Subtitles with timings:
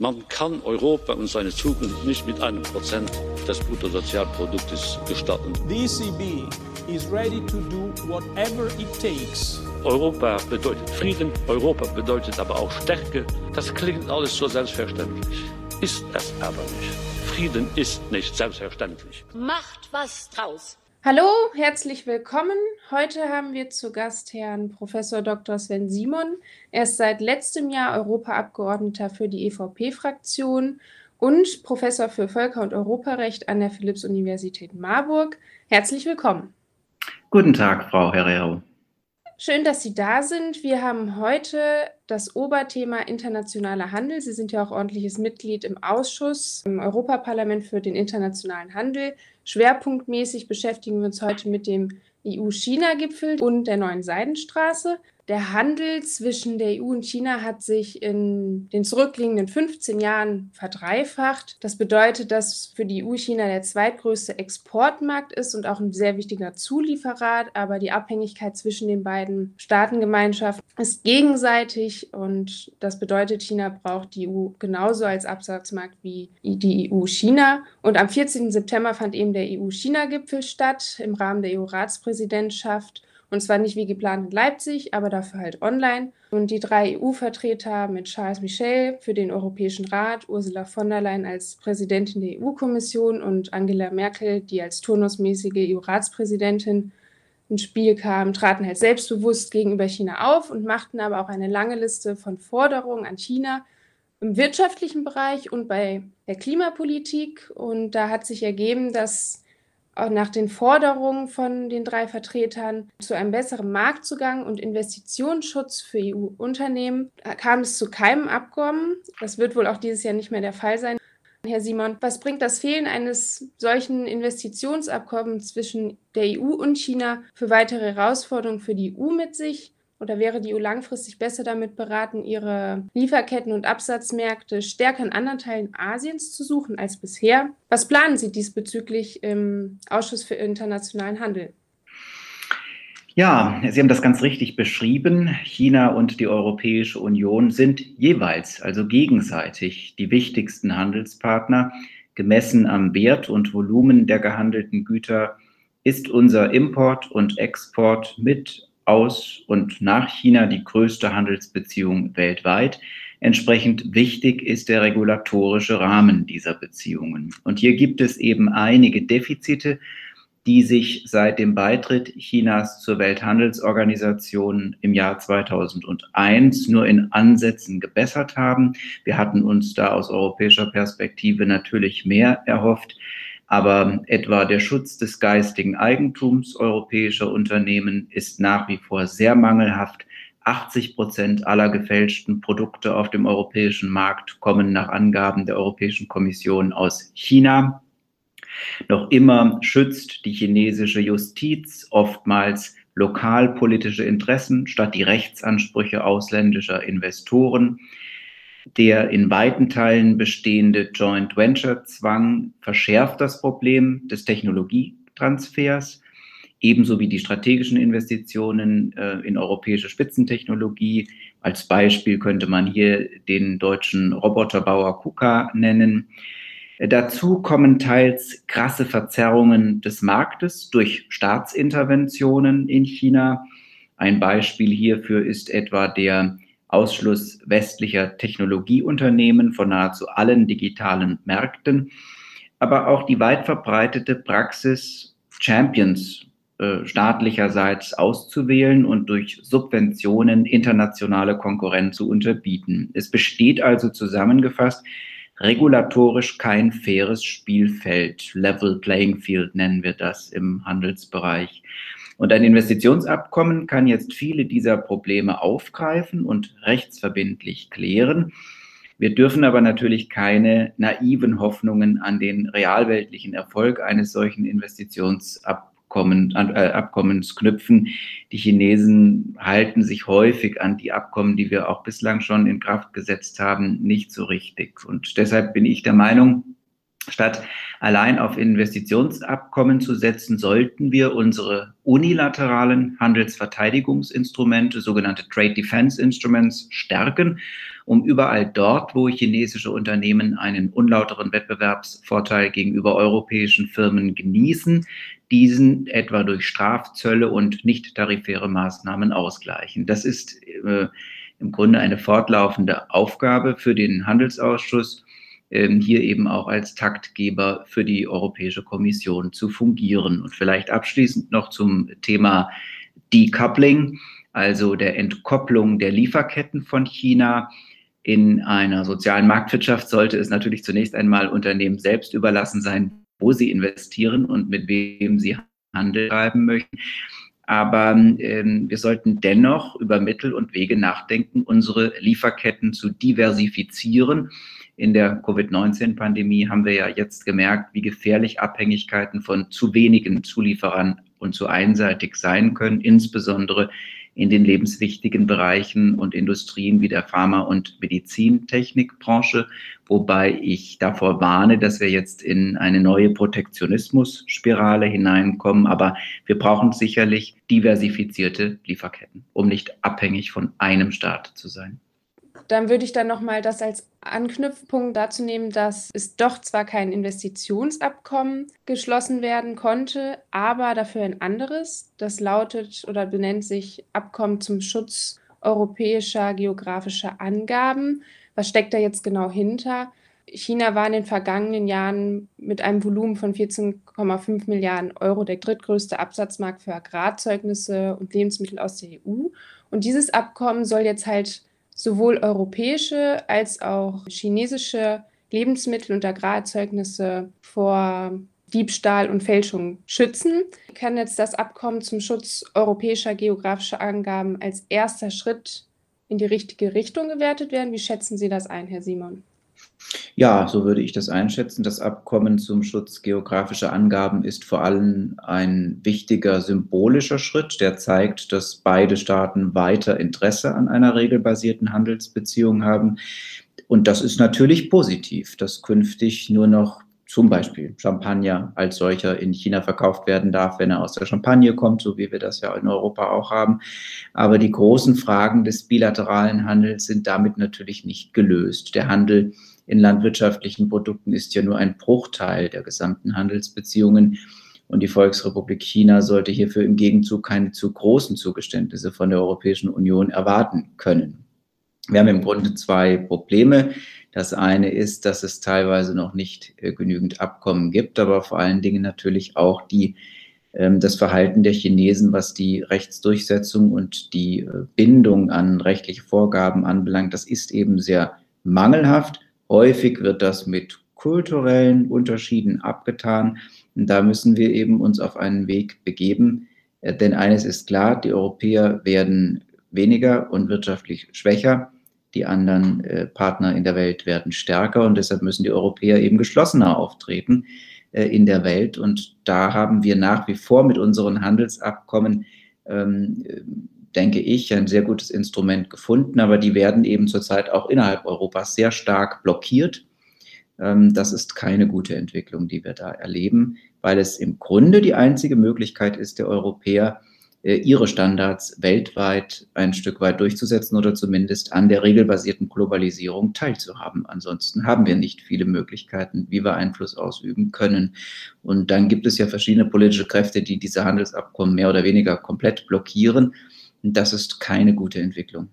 [0.00, 3.10] Man kann Europa und seine Zukunft nicht mit einem Prozent
[3.48, 5.52] des Bruttosozialproduktes gestatten.
[5.68, 6.48] The ECB
[6.88, 9.60] is ready to do whatever it takes.
[9.82, 13.26] Europa bedeutet Frieden, Europa bedeutet aber auch Stärke.
[13.54, 15.42] Das klingt alles so selbstverständlich.
[15.80, 16.94] Ist es aber nicht.
[17.34, 19.24] Frieden ist nicht selbstverständlich.
[19.34, 20.78] Macht was draus.
[21.04, 22.56] Hallo, herzlich willkommen.
[22.90, 25.56] Heute haben wir zu Gast Herrn Professor Dr.
[25.56, 26.38] Sven Simon.
[26.72, 30.80] Er ist seit letztem Jahr Europaabgeordneter für die EVP-Fraktion
[31.16, 35.38] und Professor für Völker- und Europarecht an der Philipps-Universität Marburg.
[35.68, 36.52] Herzlich willkommen.
[37.30, 38.60] Guten Tag, Frau Herrero.
[39.38, 40.64] Schön, dass Sie da sind.
[40.64, 44.20] Wir haben heute das Oberthema internationaler Handel.
[44.20, 49.14] Sie sind ja auch ordentliches Mitglied im Ausschuss im Europaparlament für den internationalen Handel.
[49.44, 54.98] Schwerpunktmäßig beschäftigen wir uns heute mit dem EU-China-Gipfel und der neuen Seidenstraße.
[55.28, 61.58] Der Handel zwischen der EU und China hat sich in den zurückliegenden 15 Jahren verdreifacht.
[61.60, 66.16] Das bedeutet, dass für die EU China der zweitgrößte Exportmarkt ist und auch ein sehr
[66.16, 67.44] wichtiger Zulieferer.
[67.52, 74.28] Aber die Abhängigkeit zwischen den beiden Staatengemeinschaften ist gegenseitig und das bedeutet, China braucht die
[74.28, 77.64] EU genauso als Absatzmarkt wie die EU China.
[77.82, 78.50] Und am 14.
[78.50, 83.02] September fand eben der EU-China-Gipfel statt im Rahmen der EU-Ratspräsidentschaft.
[83.30, 86.12] Und zwar nicht wie geplant in Leipzig, aber dafür halt online.
[86.30, 91.26] Und die drei EU-Vertreter mit Charles Michel für den Europäischen Rat, Ursula von der Leyen
[91.26, 96.92] als Präsidentin der EU-Kommission und Angela Merkel, die als turnusmäßige EU-Ratspräsidentin
[97.50, 101.76] ins Spiel kam, traten halt selbstbewusst gegenüber China auf und machten aber auch eine lange
[101.76, 103.64] Liste von Forderungen an China
[104.20, 107.50] im wirtschaftlichen Bereich und bei der Klimapolitik.
[107.54, 109.44] Und da hat sich ergeben, dass
[110.10, 117.10] nach den Forderungen von den drei Vertretern zu einem besseren Marktzugang und Investitionsschutz für EU-Unternehmen
[117.36, 118.96] kam es zu keinem Abkommen.
[119.20, 120.98] Das wird wohl auch dieses Jahr nicht mehr der Fall sein.
[121.46, 127.48] Herr Simon, was bringt das Fehlen eines solchen Investitionsabkommens zwischen der EU und China für
[127.48, 129.72] weitere Herausforderungen für die EU mit sich?
[130.00, 135.38] Oder wäre die EU langfristig besser damit beraten, ihre Lieferketten und Absatzmärkte stärker in anderen
[135.38, 137.50] Teilen Asiens zu suchen als bisher?
[137.68, 141.52] Was planen Sie diesbezüglich im Ausschuss für internationalen Handel?
[143.16, 145.26] Ja, Sie haben das ganz richtig beschrieben.
[145.42, 151.72] China und die Europäische Union sind jeweils, also gegenseitig, die wichtigsten Handelspartner.
[152.14, 155.36] Gemessen am Wert und Volumen der gehandelten Güter
[155.82, 162.80] ist unser Import und Export mit aus und nach China die größte Handelsbeziehung weltweit.
[163.20, 167.34] Entsprechend wichtig ist der regulatorische Rahmen dieser Beziehungen.
[167.44, 169.78] Und hier gibt es eben einige Defizite,
[170.46, 178.36] die sich seit dem Beitritt Chinas zur Welthandelsorganisation im Jahr 2001 nur in Ansätzen gebessert
[178.36, 178.72] haben.
[179.04, 182.96] Wir hatten uns da aus europäischer Perspektive natürlich mehr erhofft.
[183.48, 190.04] Aber etwa der Schutz des geistigen Eigentums europäischer Unternehmen ist nach wie vor sehr mangelhaft.
[190.44, 196.72] 80 Prozent aller gefälschten Produkte auf dem europäischen Markt kommen nach Angaben der Europäischen Kommission
[196.72, 197.82] aus China.
[198.88, 207.78] Noch immer schützt die chinesische Justiz oftmals lokalpolitische Interessen statt die Rechtsansprüche ausländischer Investoren.
[208.76, 216.02] Der in weiten Teilen bestehende Joint Venture Zwang verschärft das Problem des Technologietransfers,
[216.60, 221.08] ebenso wie die strategischen Investitionen äh, in europäische Spitzentechnologie.
[221.40, 226.08] Als Beispiel könnte man hier den deutschen Roboterbauer KUKA nennen.
[226.80, 233.44] Dazu kommen teils krasse Verzerrungen des Marktes durch Staatsinterventionen in China.
[233.96, 241.90] Ein Beispiel hierfür ist etwa der Ausschluss westlicher Technologieunternehmen von nahezu allen digitalen Märkten,
[242.58, 246.26] aber auch die weit verbreitete Praxis, Champions
[246.58, 252.90] äh, staatlicherseits auszuwählen und durch Subventionen internationale Konkurrenz zu unterbieten.
[252.94, 254.84] Es besteht also zusammengefasst
[255.40, 258.34] regulatorisch kein faires Spielfeld.
[258.34, 261.62] Level Playing Field nennen wir das im Handelsbereich.
[262.18, 268.32] Und ein Investitionsabkommen kann jetzt viele dieser Probleme aufgreifen und rechtsverbindlich klären.
[268.98, 276.34] Wir dürfen aber natürlich keine naiven Hoffnungen an den realweltlichen Erfolg eines solchen Investitionsabkommens
[277.30, 277.86] äh, knüpfen.
[278.32, 282.92] Die Chinesen halten sich häufig an die Abkommen, die wir auch bislang schon in Kraft
[282.92, 284.84] gesetzt haben, nicht so richtig.
[284.84, 286.47] Und deshalb bin ich der Meinung,
[287.10, 287.42] Statt
[287.80, 297.38] allein auf Investitionsabkommen zu setzen, sollten wir unsere unilateralen Handelsverteidigungsinstrumente, sogenannte Trade Defense Instruments, stärken,
[297.84, 304.86] um überall dort, wo chinesische Unternehmen einen unlauteren Wettbewerbsvorteil gegenüber europäischen Firmen genießen,
[305.30, 309.86] diesen etwa durch Strafzölle und nicht tarifäre Maßnahmen ausgleichen.
[309.86, 310.88] Das ist äh,
[311.40, 315.04] im Grunde eine fortlaufende Aufgabe für den Handelsausschuss
[315.50, 320.20] hier eben auch als Taktgeber für die Europäische Kommission zu fungieren.
[320.20, 322.50] Und vielleicht abschließend noch zum Thema
[323.12, 323.98] Decoupling,
[324.32, 327.48] also der Entkopplung der Lieferketten von China.
[328.02, 333.50] In einer sozialen Marktwirtschaft sollte es natürlich zunächst einmal Unternehmen selbst überlassen sein, wo sie
[333.50, 335.36] investieren und mit wem sie
[335.74, 336.76] Handel treiben möchten.
[337.44, 344.30] Aber ähm, wir sollten dennoch über Mittel und Wege nachdenken, unsere Lieferketten zu diversifizieren
[344.78, 351.00] in der Covid-19-Pandemie haben wir ja jetzt gemerkt, wie gefährlich Abhängigkeiten von zu wenigen Zulieferern
[351.18, 353.70] und zu einseitig sein können, insbesondere
[354.14, 359.48] in den lebenswichtigen Bereichen und Industrien wie der Pharma- und Medizintechnikbranche,
[359.86, 365.66] wobei ich davor warne, dass wir jetzt in eine neue Protektionismus-Spirale hineinkommen.
[365.66, 365.96] Aber
[366.26, 371.80] wir brauchen sicherlich diversifizierte Lieferketten, um nicht abhängig von einem Staat zu sein
[372.48, 376.92] dann würde ich dann nochmal das als Anknüpfpunkt dazu nehmen, dass es doch zwar kein
[376.92, 381.92] Investitionsabkommen geschlossen werden konnte, aber dafür ein anderes.
[381.98, 388.02] Das lautet oder benennt sich Abkommen zum Schutz europäischer geografischer Angaben.
[388.34, 389.92] Was steckt da jetzt genau hinter?
[390.26, 395.98] China war in den vergangenen Jahren mit einem Volumen von 14,5 Milliarden Euro der drittgrößte
[395.98, 399.28] Absatzmarkt für Agrarzeugnisse und Lebensmittel aus der EU.
[399.70, 401.42] Und dieses Abkommen soll jetzt halt
[401.78, 408.18] sowohl europäische als auch chinesische Lebensmittel und Agrarerzeugnisse vor
[408.52, 410.44] Diebstahl und Fälschung schützen.
[410.74, 415.66] Kann jetzt das Abkommen zum Schutz europäischer geografischer Angaben als erster Schritt
[416.08, 417.72] in die richtige Richtung gewertet werden?
[417.72, 419.22] Wie schätzen Sie das ein, Herr Simon?
[420.16, 421.62] Ja, so würde ich das einschätzen.
[421.62, 428.32] Das Abkommen zum Schutz geografischer Angaben ist vor allem ein wichtiger symbolischer Schritt, der zeigt,
[428.32, 432.96] dass beide Staaten weiter Interesse an einer regelbasierten Handelsbeziehung haben.
[433.68, 439.32] Und das ist natürlich positiv, dass künftig nur noch zum Beispiel Champagner als solcher in
[439.32, 442.54] China verkauft werden darf, wenn er aus der Champagne kommt, so wie wir das ja
[442.54, 443.60] in Europa auch haben.
[444.12, 448.74] Aber die großen Fragen des bilateralen Handels sind damit natürlich nicht gelöst.
[448.74, 449.32] Der Handel
[449.66, 454.18] in landwirtschaftlichen Produkten ist ja nur ein Bruchteil der gesamten Handelsbeziehungen.
[454.66, 459.70] Und die Volksrepublik China sollte hierfür im Gegenzug keine zu großen Zugeständnisse von der Europäischen
[459.70, 461.24] Union erwarten können.
[461.88, 463.70] Wir haben im Grunde zwei Probleme.
[464.12, 468.62] Das eine ist, dass es teilweise noch nicht äh, genügend Abkommen gibt, aber vor allen
[468.62, 469.96] Dingen natürlich auch die,
[470.54, 476.64] ähm, das Verhalten der Chinesen, was die Rechtsdurchsetzung und die äh, Bindung an rechtliche Vorgaben
[476.64, 477.12] anbelangt.
[477.12, 478.12] Das ist eben sehr
[478.44, 479.20] mangelhaft.
[479.50, 483.38] Häufig wird das mit kulturellen Unterschieden abgetan.
[483.76, 486.48] Und da müssen wir eben uns auf einen Weg begeben.
[486.80, 491.70] Äh, denn eines ist klar, die Europäer werden weniger und wirtschaftlich schwächer
[492.14, 496.18] die anderen äh, Partner in der Welt werden stärker und deshalb müssen die Europäer eben
[496.18, 497.44] geschlossener auftreten
[497.92, 498.78] äh, in der Welt.
[498.78, 502.24] Und da haben wir nach wie vor mit unseren Handelsabkommen,
[502.66, 503.24] ähm,
[503.94, 508.54] denke ich, ein sehr gutes Instrument gefunden, aber die werden eben zurzeit auch innerhalb Europas
[508.54, 509.84] sehr stark blockiert.
[510.58, 514.94] Ähm, das ist keine gute Entwicklung, die wir da erleben, weil es im Grunde die
[514.94, 517.07] einzige Möglichkeit ist, der Europäer, äh,
[517.42, 524.06] ihre Standards weltweit ein Stück weit durchzusetzen oder zumindest an der regelbasierten Globalisierung teilzuhaben.
[524.06, 527.94] Ansonsten haben wir nicht viele Möglichkeiten, wie wir Einfluss ausüben können.
[528.42, 532.66] Und dann gibt es ja verschiedene politische Kräfte, die diese Handelsabkommen mehr oder weniger komplett
[532.66, 533.34] blockieren.
[533.82, 535.48] Das ist keine gute Entwicklung.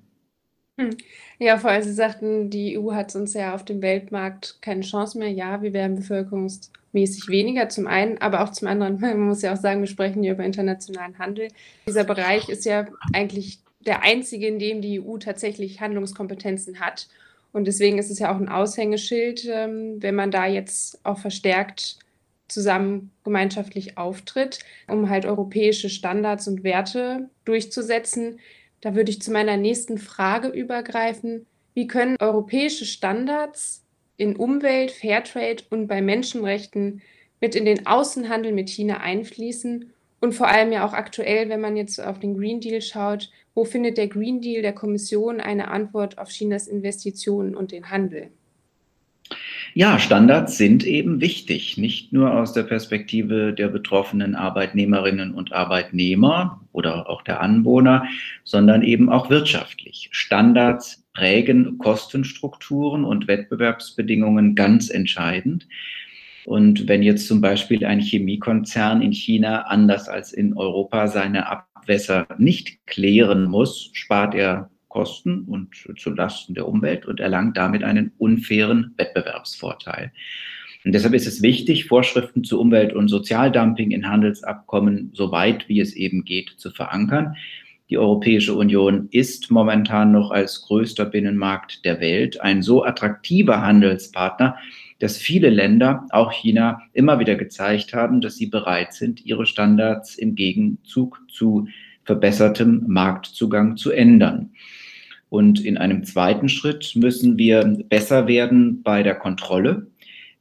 [0.78, 0.98] Hm.
[1.40, 5.18] Ja, vor allem Sie sagten, die EU hat uns ja auf dem Weltmarkt keine Chance
[5.18, 5.30] mehr.
[5.30, 9.58] Ja, wir werden bevölkerungsmäßig weniger zum einen, aber auch zum anderen, man muss ja auch
[9.58, 11.48] sagen, wir sprechen hier über internationalen Handel.
[11.88, 17.08] Dieser Bereich ist ja eigentlich der einzige, in dem die EU tatsächlich Handlungskompetenzen hat.
[17.54, 22.00] Und deswegen ist es ja auch ein Aushängeschild, ähm, wenn man da jetzt auch verstärkt
[22.48, 28.40] zusammen gemeinschaftlich auftritt, um halt europäische Standards und Werte durchzusetzen,
[28.86, 31.48] da würde ich zu meiner nächsten Frage übergreifen.
[31.74, 33.84] Wie können europäische Standards
[34.16, 37.02] in Umwelt, Fairtrade und bei Menschenrechten
[37.42, 39.92] mit in den Außenhandel mit China einfließen?
[40.20, 43.66] Und vor allem ja auch aktuell, wenn man jetzt auf den Green Deal schaut, wo
[43.66, 48.30] findet der Green Deal der Kommission eine Antwort auf Chinas Investitionen und den Handel?
[49.78, 56.62] Ja, Standards sind eben wichtig, nicht nur aus der Perspektive der betroffenen Arbeitnehmerinnen und Arbeitnehmer
[56.72, 58.06] oder auch der Anwohner,
[58.46, 60.08] sondern eben auch wirtschaftlich.
[60.12, 65.68] Standards prägen Kostenstrukturen und Wettbewerbsbedingungen ganz entscheidend.
[66.46, 72.28] Und wenn jetzt zum Beispiel ein Chemiekonzern in China anders als in Europa seine Abwässer
[72.38, 78.14] nicht klären muss, spart er Kosten und zu Lasten der Umwelt und erlangt damit einen
[78.18, 80.14] unfairen Wettbewerbsvorteil.
[80.86, 85.82] Und deshalb ist es wichtig, Vorschriften zu Umwelt- und Sozialdumping in Handelsabkommen so weit wie
[85.82, 87.36] es eben geht zu verankern.
[87.90, 94.56] Die Europäische Union ist momentan noch als größter Binnenmarkt der Welt ein so attraktiver Handelspartner,
[95.00, 100.16] dass viele Länder, auch China, immer wieder gezeigt haben, dass sie bereit sind, ihre Standards
[100.16, 101.68] im Gegenzug zu
[102.06, 104.52] verbessertem Marktzugang zu ändern.
[105.36, 109.88] Und in einem zweiten Schritt müssen wir besser werden bei der Kontrolle,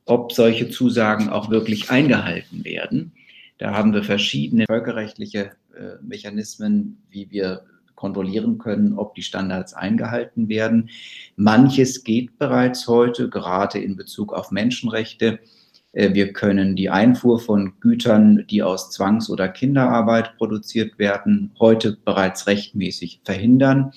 [0.04, 3.10] ob solche Zusagen auch wirklich eingehalten werden.
[3.58, 7.62] Da haben wir verschiedene völkerrechtliche äh, Mechanismen, wie wir
[7.96, 10.90] kontrollieren können, ob die Standards eingehalten werden.
[11.34, 15.40] Manches geht bereits heute, gerade in Bezug auf Menschenrechte.
[15.90, 21.98] Äh, wir können die Einfuhr von Gütern, die aus Zwangs- oder Kinderarbeit produziert werden, heute
[22.04, 23.92] bereits rechtmäßig verhindern.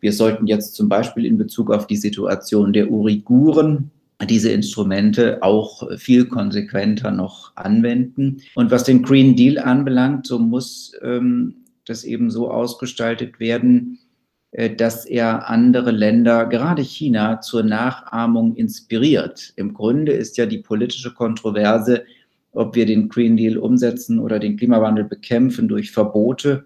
[0.00, 3.90] Wir sollten jetzt zum Beispiel in Bezug auf die Situation der Uiguren
[4.26, 8.42] diese Instrumente auch viel konsequenter noch anwenden.
[8.54, 13.98] Und was den Green Deal anbelangt, so muss ähm, das eben so ausgestaltet werden,
[14.50, 19.52] äh, dass er andere Länder, gerade China, zur Nachahmung inspiriert.
[19.56, 22.04] Im Grunde ist ja die politische Kontroverse,
[22.52, 26.64] ob wir den Green Deal umsetzen oder den Klimawandel bekämpfen durch Verbote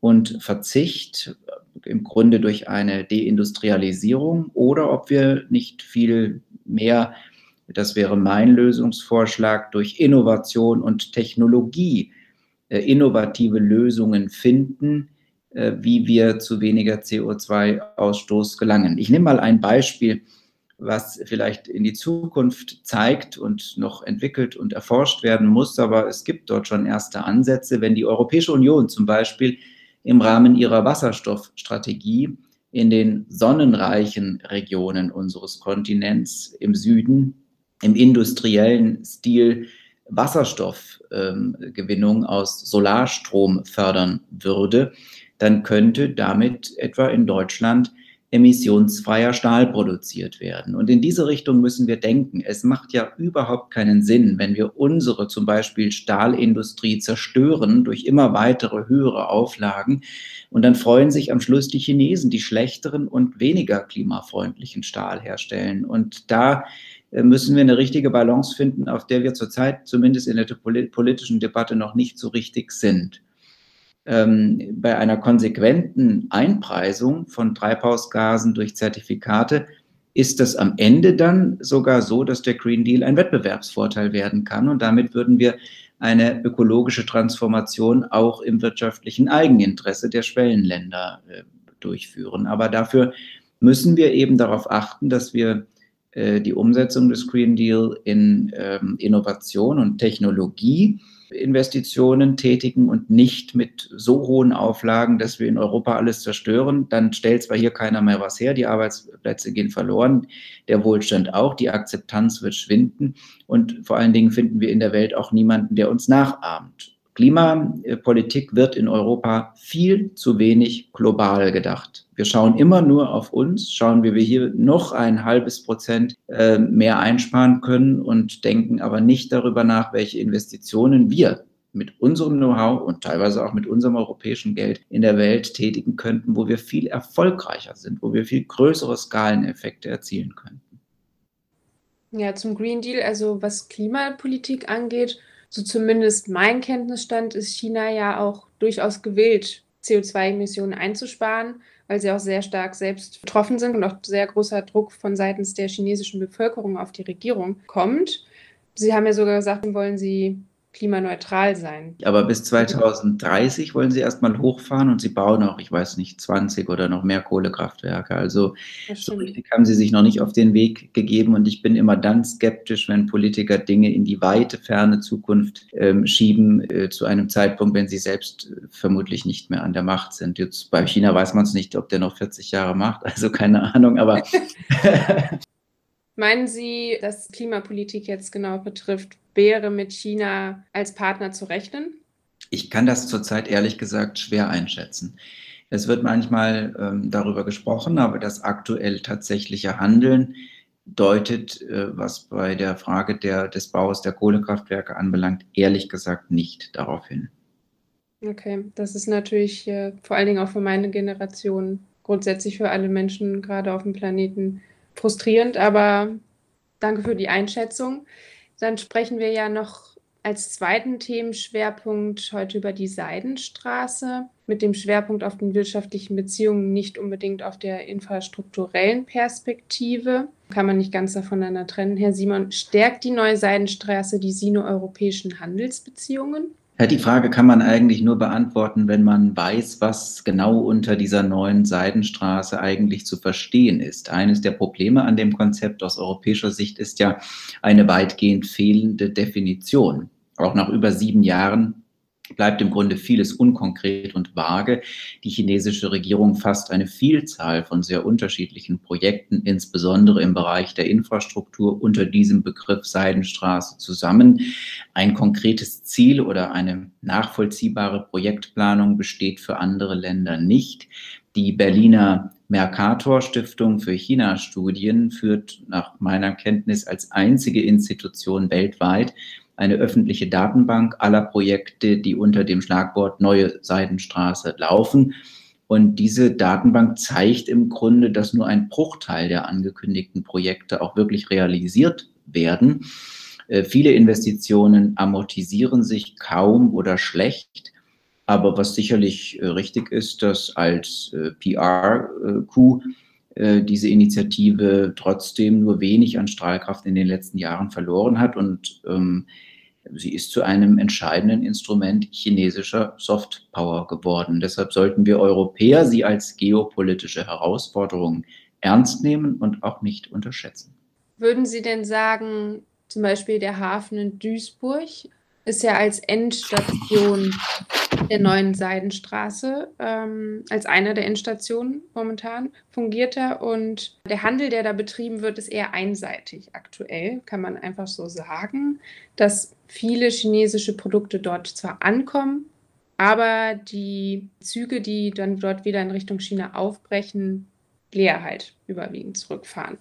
[0.00, 1.36] und Verzicht
[1.84, 7.14] im Grunde durch eine Deindustrialisierung oder ob wir nicht viel mehr,
[7.68, 12.12] das wäre mein Lösungsvorschlag, durch Innovation und Technologie
[12.68, 15.08] äh, innovative Lösungen finden,
[15.50, 18.98] äh, wie wir zu weniger CO2-Ausstoß gelangen.
[18.98, 20.22] Ich nehme mal ein Beispiel,
[20.78, 26.24] was vielleicht in die Zukunft zeigt und noch entwickelt und erforscht werden muss, aber es
[26.24, 27.80] gibt dort schon erste Ansätze.
[27.80, 29.58] Wenn die Europäische Union zum Beispiel
[30.06, 32.38] im Rahmen ihrer Wasserstoffstrategie
[32.70, 37.42] in den sonnenreichen Regionen unseres Kontinents im Süden
[37.82, 39.66] im industriellen Stil
[40.08, 44.92] Wasserstoffgewinnung ähm, aus Solarstrom fördern würde,
[45.38, 47.92] dann könnte damit etwa in Deutschland
[48.32, 50.74] emissionsfreier Stahl produziert werden.
[50.74, 52.40] Und in diese Richtung müssen wir denken.
[52.40, 58.32] Es macht ja überhaupt keinen Sinn, wenn wir unsere zum Beispiel Stahlindustrie zerstören durch immer
[58.32, 60.02] weitere höhere Auflagen.
[60.50, 65.84] Und dann freuen sich am Schluss die Chinesen, die schlechteren und weniger klimafreundlichen Stahl herstellen.
[65.84, 66.64] Und da
[67.12, 70.46] äh, müssen wir eine richtige Balance finden, auf der wir zurzeit zumindest in der
[70.90, 73.22] politischen Debatte noch nicht so richtig sind
[74.06, 79.66] ähm, bei einer konsequenten Einpreisung von Treibhausgasen durch Zertifikate
[80.14, 84.68] ist es am Ende dann sogar so, dass der Green Deal ein Wettbewerbsvorteil werden kann.
[84.68, 85.56] Und damit würden wir
[85.98, 91.42] eine ökologische Transformation auch im wirtschaftlichen Eigeninteresse der Schwellenländer äh,
[91.80, 92.46] durchführen.
[92.46, 93.12] Aber dafür
[93.60, 95.66] müssen wir eben darauf achten, dass wir
[96.12, 103.54] äh, die Umsetzung des Green Deal in ähm, Innovation und Technologie Investitionen tätigen und nicht
[103.54, 108.02] mit so hohen Auflagen, dass wir in Europa alles zerstören, dann stellt zwar hier keiner
[108.02, 110.26] mehr was her, die Arbeitsplätze gehen verloren,
[110.68, 113.14] der Wohlstand auch, die Akzeptanz wird schwinden
[113.46, 116.95] und vor allen Dingen finden wir in der Welt auch niemanden, der uns nachahmt.
[117.16, 122.06] Klimapolitik wird in Europa viel zu wenig global gedacht.
[122.14, 126.58] Wir schauen immer nur auf uns, schauen, wie wir hier noch ein halbes Prozent äh,
[126.58, 132.82] mehr einsparen können und denken aber nicht darüber nach, welche Investitionen wir mit unserem Know-how
[132.82, 136.86] und teilweise auch mit unserem europäischen Geld in der Welt tätigen könnten, wo wir viel
[136.86, 140.60] erfolgreicher sind, wo wir viel größere Skaleneffekte erzielen könnten.
[142.10, 145.18] Ja, zum Green Deal, also was Klimapolitik angeht,
[145.56, 152.18] so zumindest mein Kenntnisstand, ist China ja auch durchaus gewillt, CO2-Emissionen einzusparen, weil sie auch
[152.18, 156.76] sehr stark selbst betroffen sind und auch sehr großer Druck von seitens der chinesischen Bevölkerung
[156.76, 158.26] auf die Regierung kommt.
[158.74, 160.38] Sie haben ja sogar gesagt, wollen sie
[160.76, 161.96] klimaneutral sein.
[162.04, 166.68] Aber bis 2030 wollen sie erstmal hochfahren und sie bauen auch, ich weiß nicht, 20
[166.68, 168.14] oder noch mehr Kohlekraftwerke.
[168.14, 168.54] Also
[168.94, 171.96] so richtig haben sie sich noch nicht auf den Weg gegeben und ich bin immer
[171.96, 177.30] dann skeptisch, wenn Politiker Dinge in die weite, ferne Zukunft ähm, schieben, äh, zu einem
[177.30, 180.38] Zeitpunkt, wenn sie selbst äh, vermutlich nicht mehr an der Macht sind.
[180.38, 183.74] Jetzt bei China weiß man es nicht, ob der noch 40 Jahre macht, also keine
[183.74, 184.22] Ahnung, aber
[186.18, 192.00] Meinen Sie, dass Klimapolitik jetzt genau betrifft, wäre mit China als Partner zu rechnen?
[192.50, 195.18] Ich kann das zurzeit ehrlich gesagt schwer einschätzen.
[195.68, 200.36] Es wird manchmal ähm, darüber gesprochen, aber das aktuell tatsächliche Handeln
[200.84, 206.76] deutet, äh, was bei der Frage der, des Baus der Kohlekraftwerke anbelangt, ehrlich gesagt nicht
[206.76, 207.28] darauf hin.
[208.24, 212.88] Okay, das ist natürlich äh, vor allen Dingen auch für meine Generation, grundsätzlich für alle
[212.88, 214.62] Menschen gerade auf dem Planeten
[214.94, 216.14] frustrierend, aber
[216.78, 218.06] danke für die Einschätzung.
[218.58, 225.22] Dann sprechen wir ja noch als zweiten Themenschwerpunkt heute über die Seidenstraße mit dem Schwerpunkt
[225.22, 230.26] auf den wirtschaftlichen Beziehungen, nicht unbedingt auf der infrastrukturellen Perspektive.
[230.50, 231.96] Kann man nicht ganz voneinander trennen.
[231.96, 236.46] Herr Simon, stärkt die neue Seidenstraße die sino-europäischen Handelsbeziehungen?
[236.78, 241.22] Ja, die Frage kann man eigentlich nur beantworten, wenn man weiß, was genau unter dieser
[241.22, 244.10] neuen Seidenstraße eigentlich zu verstehen ist.
[244.10, 247.18] Eines der Probleme an dem Konzept aus europäischer Sicht ist ja
[247.62, 250.10] eine weitgehend fehlende Definition.
[250.36, 251.85] Auch nach über sieben Jahren
[252.34, 254.82] bleibt im Grunde vieles unkonkret und vage.
[255.22, 261.80] Die chinesische Regierung fasst eine Vielzahl von sehr unterschiedlichen Projekten, insbesondere im Bereich der Infrastruktur,
[261.80, 264.40] unter diesem Begriff Seidenstraße zusammen.
[264.94, 270.88] Ein konkretes Ziel oder eine nachvollziehbare Projektplanung besteht für andere Länder nicht.
[271.36, 279.12] Die Berliner Mercator Stiftung für China-Studien führt nach meiner Kenntnis als einzige Institution weltweit
[279.56, 285.14] eine öffentliche Datenbank aller Projekte, die unter dem Schlagwort Neue Seidenstraße laufen.
[285.66, 291.30] Und diese Datenbank zeigt im Grunde, dass nur ein Bruchteil der angekündigten Projekte auch wirklich
[291.30, 292.86] realisiert werden.
[293.48, 297.72] Äh, viele Investitionen amortisieren sich kaum oder schlecht.
[298.26, 302.82] Aber was sicherlich äh, richtig ist, dass als äh, PR-Coup
[303.36, 309.26] diese Initiative trotzdem nur wenig an Strahlkraft in den letzten Jahren verloren hat und ähm,
[309.94, 314.40] Sie ist zu einem entscheidenden Instrument chinesischer Softpower geworden.
[314.40, 318.24] Deshalb sollten wir Europäer sie als geopolitische Herausforderung
[318.60, 320.74] ernst nehmen und auch nicht unterschätzen.
[321.18, 324.88] Würden Sie denn sagen, zum Beispiel der Hafen in Duisburg
[325.44, 327.32] ist ja als Endstation
[328.10, 333.42] der neuen Seidenstraße, ähm, als einer der Endstationen momentan fungiert er.
[333.42, 338.08] Und der Handel, der da betrieben wird, ist eher einseitig aktuell, kann man einfach so
[338.08, 338.80] sagen,
[339.16, 342.46] dass viele chinesische Produkte dort zwar ankommen,
[342.96, 347.48] aber die Züge, die dann dort wieder in Richtung China aufbrechen,
[347.92, 349.78] leer halt überwiegend zurückfahren.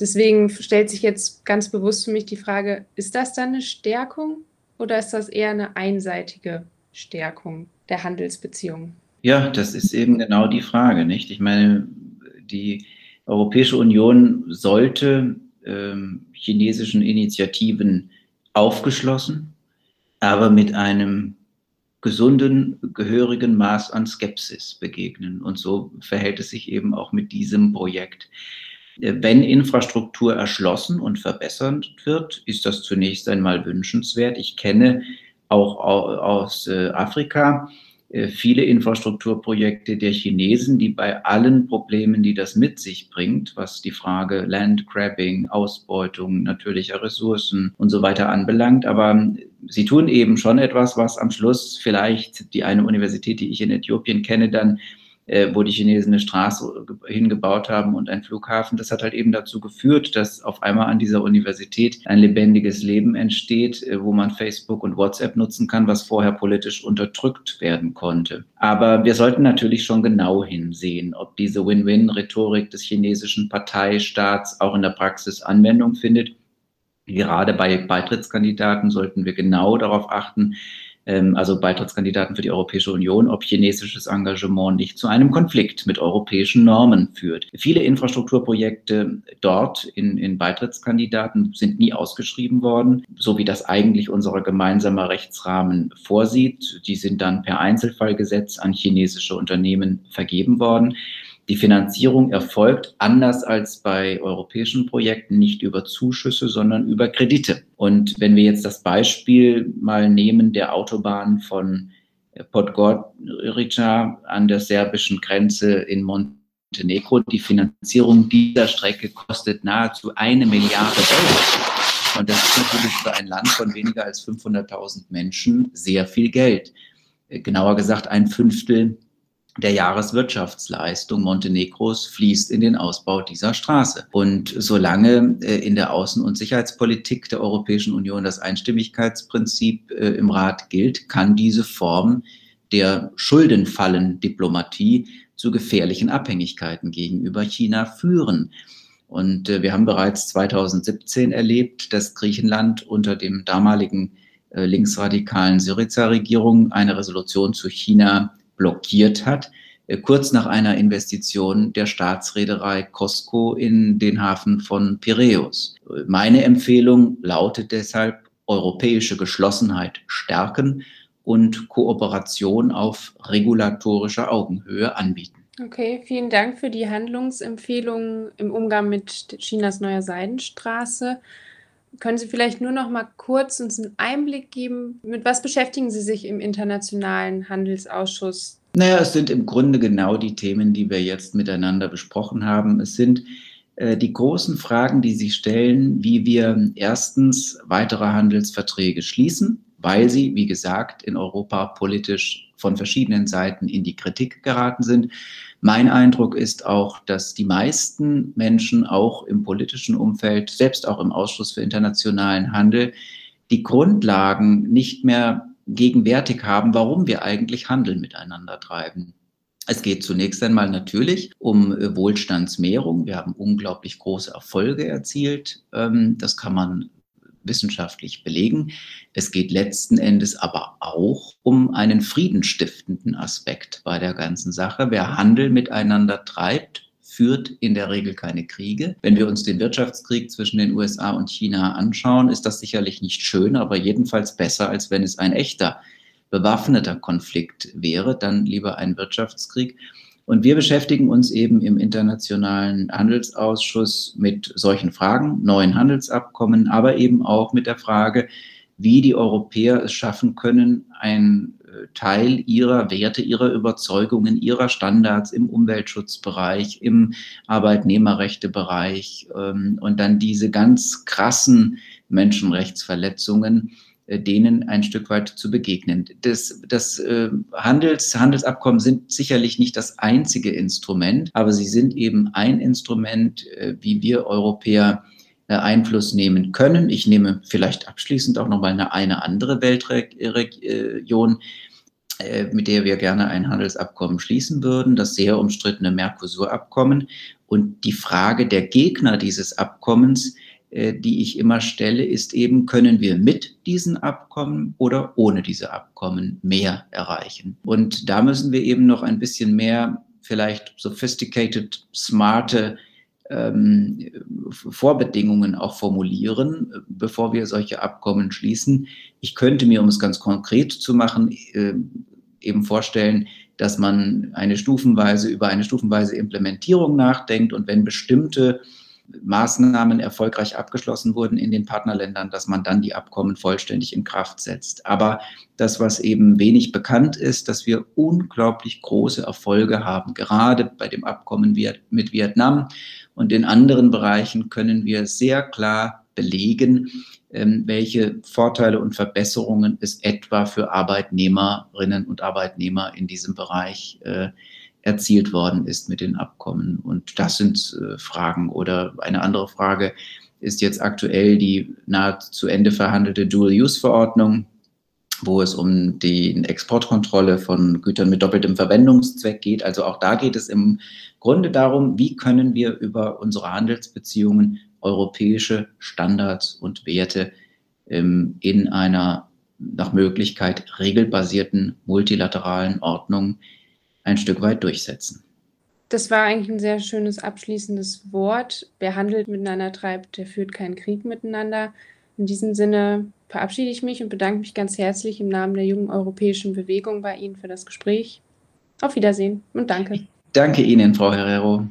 [0.00, 4.38] Deswegen stellt sich jetzt ganz bewusst für mich die Frage, ist das dann eine Stärkung
[4.78, 8.94] oder ist das eher eine einseitige Stärkung der Handelsbeziehungen?
[9.22, 11.30] Ja, das ist eben genau die Frage, nicht?
[11.30, 11.86] Ich meine,
[12.50, 12.86] die
[13.26, 18.10] Europäische Union sollte ähm, chinesischen Initiativen
[18.54, 19.52] aufgeschlossen,
[20.20, 21.36] aber mit einem
[22.00, 25.42] gesunden, gehörigen Maß an Skepsis begegnen.
[25.42, 28.28] Und so verhält es sich eben auch mit diesem Projekt.
[29.00, 34.38] Äh, wenn Infrastruktur erschlossen und verbessert wird, ist das zunächst einmal wünschenswert.
[34.38, 35.02] Ich kenne
[35.50, 37.68] auch aus äh, Afrika
[38.10, 43.82] äh, viele Infrastrukturprojekte der Chinesen, die bei allen Problemen, die das mit sich bringt, was
[43.82, 49.32] die Frage Landgrabbing, Ausbeutung natürlicher Ressourcen und so weiter anbelangt, aber
[49.68, 53.70] sie tun eben schon etwas, was am Schluss vielleicht die eine Universität, die ich in
[53.70, 54.78] Äthiopien kenne, dann
[55.30, 58.76] äh, wo die Chinesen eine Straße hingebaut haben und einen Flughafen.
[58.76, 63.14] Das hat halt eben dazu geführt, dass auf einmal an dieser Universität ein lebendiges Leben
[63.14, 68.44] entsteht, äh, wo man Facebook und WhatsApp nutzen kann, was vorher politisch unterdrückt werden konnte.
[68.56, 74.82] Aber wir sollten natürlich schon genau hinsehen, ob diese Win-Win-Rhetorik des chinesischen Parteistaats auch in
[74.82, 76.34] der Praxis Anwendung findet.
[77.06, 80.56] Gerade bei Beitrittskandidaten sollten wir genau darauf achten,
[81.06, 86.64] also Beitrittskandidaten für die Europäische Union, ob chinesisches Engagement nicht zu einem Konflikt mit europäischen
[86.64, 87.48] Normen führt.
[87.56, 94.40] Viele Infrastrukturprojekte dort in, in Beitrittskandidaten sind nie ausgeschrieben worden, so wie das eigentlich unser
[94.42, 96.82] gemeinsamer Rechtsrahmen vorsieht.
[96.86, 100.96] Die sind dann per Einzelfallgesetz an chinesische Unternehmen vergeben worden.
[101.50, 107.64] Die Finanzierung erfolgt anders als bei europäischen Projekten nicht über Zuschüsse, sondern über Kredite.
[107.74, 111.90] Und wenn wir jetzt das Beispiel mal nehmen der Autobahn von
[112.52, 121.00] Podgorica an der serbischen Grenze in Montenegro, die Finanzierung dieser Strecke kostet nahezu eine Milliarde
[121.00, 122.20] Euro.
[122.20, 126.72] Und das ist natürlich für ein Land von weniger als 500.000 Menschen sehr viel Geld.
[127.28, 128.98] Genauer gesagt ein Fünftel
[129.60, 134.06] der Jahreswirtschaftsleistung Montenegros fließt in den Ausbau dieser Straße.
[134.12, 140.30] Und solange äh, in der Außen- und Sicherheitspolitik der Europäischen Union das Einstimmigkeitsprinzip äh, im
[140.30, 142.22] Rat gilt, kann diese Form
[142.72, 148.52] der Schuldenfallen-Diplomatie zu gefährlichen Abhängigkeiten gegenüber China führen.
[149.08, 154.12] Und äh, wir haben bereits 2017 erlebt, dass Griechenland unter dem damaligen
[154.52, 159.50] linksradikalen Syriza-Regierung eine Resolution zu China blockiert hat,
[159.86, 165.74] äh, kurz nach einer Investition der Staatsreederei Costco in den Hafen von Piräus.
[166.06, 170.84] Meine Empfehlung lautet deshalb, europäische Geschlossenheit stärken
[171.24, 175.44] und Kooperation auf regulatorischer Augenhöhe anbieten.
[175.64, 181.20] Okay, vielen Dank für die Handlungsempfehlungen im Umgang mit Chinas neuer Seidenstraße.
[181.98, 186.02] Können Sie vielleicht nur noch mal kurz uns einen Einblick geben, mit was beschäftigen Sie
[186.02, 188.60] sich im Internationalen Handelsausschuss?
[188.76, 192.80] Naja, es sind im Grunde genau die Themen, die wir jetzt miteinander besprochen haben.
[192.80, 193.24] Es sind
[193.76, 200.34] äh, die großen Fragen, die sich stellen, wie wir erstens weitere Handelsverträge schließen, weil sie,
[200.36, 205.10] wie gesagt, in Europa politisch von verschiedenen Seiten in die Kritik geraten sind.
[205.60, 211.12] Mein Eindruck ist auch, dass die meisten Menschen auch im politischen Umfeld, selbst auch im
[211.12, 212.92] Ausschuss für internationalen Handel,
[213.50, 219.14] die Grundlagen nicht mehr gegenwärtig haben, warum wir eigentlich Handel miteinander treiben.
[219.66, 223.06] Es geht zunächst einmal natürlich um äh, Wohlstandsmehrung.
[223.06, 225.62] Wir haben unglaublich große Erfolge erzielt.
[225.72, 226.90] Ähm, das kann man
[227.44, 228.72] wissenschaftlich belegen.
[229.12, 234.90] Es geht letzten Endes aber auch um einen friedenstiftenden Aspekt bei der ganzen Sache.
[234.90, 238.96] Wer Handel miteinander treibt, führt in der Regel keine Kriege.
[239.02, 243.22] Wenn wir uns den Wirtschaftskrieg zwischen den USA und China anschauen, ist das sicherlich nicht
[243.22, 245.80] schön, aber jedenfalls besser, als wenn es ein echter
[246.30, 249.76] bewaffneter Konflikt wäre, dann lieber ein Wirtschaftskrieg.
[250.30, 257.26] Und wir beschäftigen uns eben im Internationalen Handelsausschuss mit solchen Fragen, neuen Handelsabkommen, aber eben
[257.26, 258.28] auch mit der Frage,
[258.78, 265.32] wie die Europäer es schaffen können, ein äh, Teil ihrer Werte, ihrer Überzeugungen, ihrer Standards
[265.32, 267.12] im Umweltschutzbereich, im
[267.48, 273.72] Arbeitnehmerrechtebereich ähm, und dann diese ganz krassen Menschenrechtsverletzungen
[274.18, 276.06] denen ein Stück weit zu begegnen.
[276.22, 282.28] Das, das äh, Handels, Handelsabkommen sind sicherlich nicht das einzige Instrument, aber sie sind eben
[282.32, 285.04] ein Instrument, äh, wie wir Europäer
[285.46, 286.90] äh, Einfluss nehmen können.
[286.90, 291.38] Ich nehme vielleicht abschließend auch noch mal eine, eine andere Weltregion,
[292.18, 297.08] äh, mit der wir gerne ein Handelsabkommen schließen würden, das sehr umstrittene Mercosur-Abkommen.
[297.46, 303.00] Und die Frage der Gegner dieses Abkommens äh, die ich immer stelle, ist eben, können
[303.00, 307.56] wir mit diesen Abkommen oder ohne diese Abkommen mehr erreichen?
[307.64, 312.78] Und da müssen wir eben noch ein bisschen mehr vielleicht sophisticated, smarte
[313.30, 314.10] ähm,
[314.50, 318.88] Vorbedingungen auch formulieren, bevor wir solche Abkommen schließen.
[319.20, 321.74] Ich könnte mir, um es ganz konkret zu machen, äh,
[322.40, 328.60] eben vorstellen, dass man eine stufenweise über eine stufenweise Implementierung nachdenkt und wenn bestimmte
[329.22, 334.40] Maßnahmen erfolgreich abgeschlossen wurden in den Partnerländern, dass man dann die Abkommen vollständig in Kraft
[334.40, 334.86] setzt.
[334.86, 335.20] Aber
[335.56, 341.04] das, was eben wenig bekannt ist, dass wir unglaublich große Erfolge haben, gerade bei dem
[341.04, 341.56] Abkommen
[341.90, 342.68] mit Vietnam
[343.14, 346.90] und in anderen Bereichen können wir sehr klar belegen,
[347.32, 354.28] ähm, welche Vorteile und Verbesserungen es etwa für Arbeitnehmerinnen und Arbeitnehmer in diesem Bereich äh,
[354.82, 356.78] erzielt worden ist mit den Abkommen.
[356.78, 358.48] Und das sind äh, Fragen.
[358.48, 359.92] Oder eine andere Frage
[360.40, 364.46] ist jetzt aktuell die nahe zu Ende verhandelte Dual-Use-Verordnung,
[365.22, 369.62] wo es um die Exportkontrolle von Gütern mit doppeltem Verwendungszweck geht.
[369.62, 370.80] Also auch da geht es im
[371.18, 377.32] Grunde darum, wie können wir über unsere Handelsbeziehungen europäische Standards und Werte
[377.86, 383.38] ähm, in einer nach Möglichkeit regelbasierten multilateralen Ordnung
[384.10, 385.22] ein Stück weit durchsetzen.
[385.88, 388.70] Das war eigentlich ein sehr schönes abschließendes Wort.
[388.78, 391.72] Wer handelt miteinander treibt, der führt keinen Krieg miteinander.
[392.16, 395.90] In diesem Sinne verabschiede ich mich und bedanke mich ganz herzlich im Namen der jungen
[395.90, 398.20] europäischen Bewegung bei Ihnen für das Gespräch.
[398.80, 400.06] Auf Wiedersehen und danke.
[400.32, 401.66] Danke Ihnen, Frau Herrero.